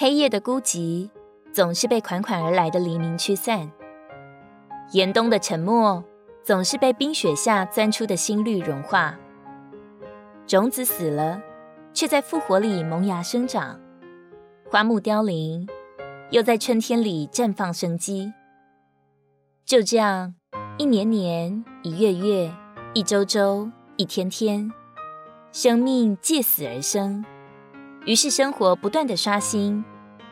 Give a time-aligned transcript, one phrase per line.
[0.00, 1.10] 黑夜的孤寂
[1.52, 3.68] 总是被款款而来的黎明驱散，
[4.92, 6.04] 严冬的沉默
[6.44, 9.18] 总是被冰雪下钻出的新绿融化。
[10.46, 11.42] 种子死了，
[11.92, 13.80] 却在复活里萌芽生长；
[14.70, 15.66] 花木凋零，
[16.30, 18.32] 又在春天里绽放生机。
[19.64, 20.36] 就这样，
[20.76, 22.54] 一年年，一月月，
[22.94, 24.70] 一周周，一天天，
[25.50, 27.24] 生命借死而生。
[28.08, 29.84] 于是，生活不断的刷新，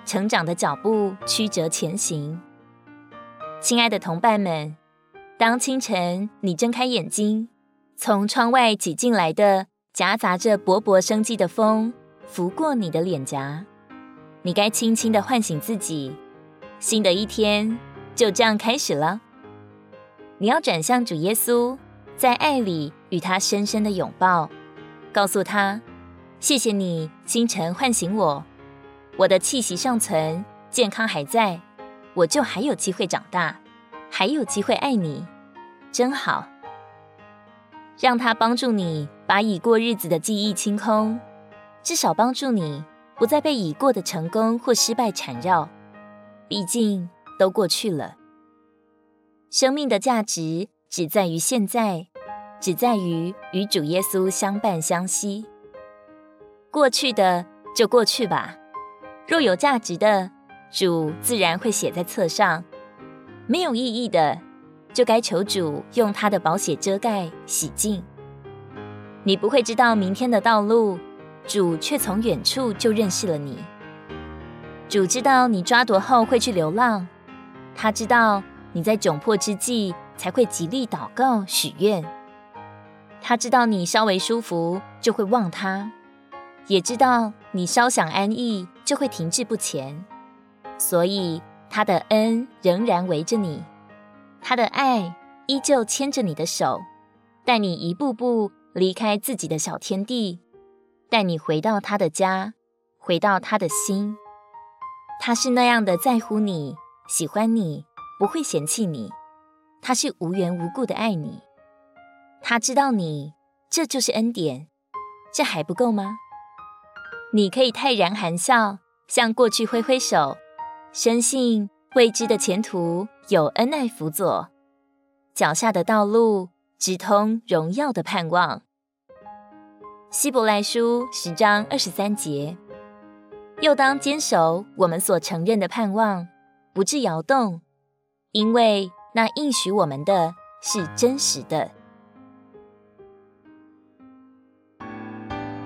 [0.07, 2.41] 成长的脚步曲折前行。
[3.61, 4.75] 亲爱的同伴们，
[5.37, 7.51] 当清晨你睁开眼睛，
[7.95, 11.93] 从窗外挤进来的夹杂着勃勃生机的风
[12.25, 13.66] 拂过你的脸颊，
[14.41, 16.16] 你该轻轻的唤醒自己，
[16.79, 17.79] 新的一天
[18.15, 19.21] 就这样开始了。
[20.38, 21.77] 你要转向主耶稣，
[22.16, 24.49] 在爱里与他深深的拥抱，
[25.13, 25.83] 告诉他。
[26.47, 28.45] 谢谢你清晨唤醒我，
[29.16, 31.61] 我的气息尚存，健康还在，
[32.15, 33.59] 我就还有机会长大，
[34.13, 35.27] 还有机会爱你，
[35.91, 36.47] 真好。
[37.99, 41.19] 让他帮助你把已过日子的记忆清空，
[41.83, 42.85] 至少帮助你
[43.17, 45.69] 不再被已过的成功或失败缠绕，
[46.47, 48.15] 毕竟都过去了。
[49.51, 52.07] 生命的价值只在于现在，
[52.61, 55.45] 只在于与主耶稣相伴相惜。
[56.77, 58.55] 过去的就过去吧，
[59.27, 60.30] 若有价值的，
[60.71, 62.63] 主自然会写在册上；
[63.46, 64.38] 没有意义的，
[64.93, 68.05] 就该求主用他的宝血遮盖洗净。
[69.25, 70.99] 你不会知道明天的道路，
[71.47, 73.65] 主却从远处就认识了你。
[74.87, 77.09] 主知道你抓夺后会去流浪，
[77.75, 78.43] 他知道
[78.75, 82.05] 你在窘迫之际才会极力祷告许愿，
[83.22, 85.91] 他知道你稍微舒服就会忘他。
[86.69, 90.04] 也知道你稍想安逸，就会停滞不前，
[90.78, 91.41] 所以
[91.71, 93.62] 他的恩仍然围着你，
[94.41, 95.16] 他的爱
[95.47, 96.81] 依旧牵着你的手，
[97.44, 100.41] 带你一步步离开自己的小天地，
[101.09, 102.55] 带你回到他的家，
[102.99, 104.16] 回到他的心。
[105.21, 106.75] 他是那样的在乎你，
[107.09, 107.84] 喜欢你，
[108.19, 109.10] 不会嫌弃你。
[109.81, 111.41] 他是无缘无故的爱你。
[112.43, 113.32] 他知道你，
[113.71, 114.66] 这就是恩典。
[115.32, 116.16] 这还不够吗？
[117.32, 118.78] 你可以泰然含笑，
[119.09, 120.37] 向过去挥挥手，
[120.92, 124.48] 深信未知的前途有恩爱辅佐，
[125.34, 126.48] 脚下的道路
[126.78, 128.62] 直通荣耀的盼望。
[130.10, 132.56] 希伯来书十章二十三节，
[133.60, 136.28] 又当坚守我们所承认的盼望，
[136.72, 137.60] 不致摇动，
[138.32, 141.72] 因为那应许我们的是真实的。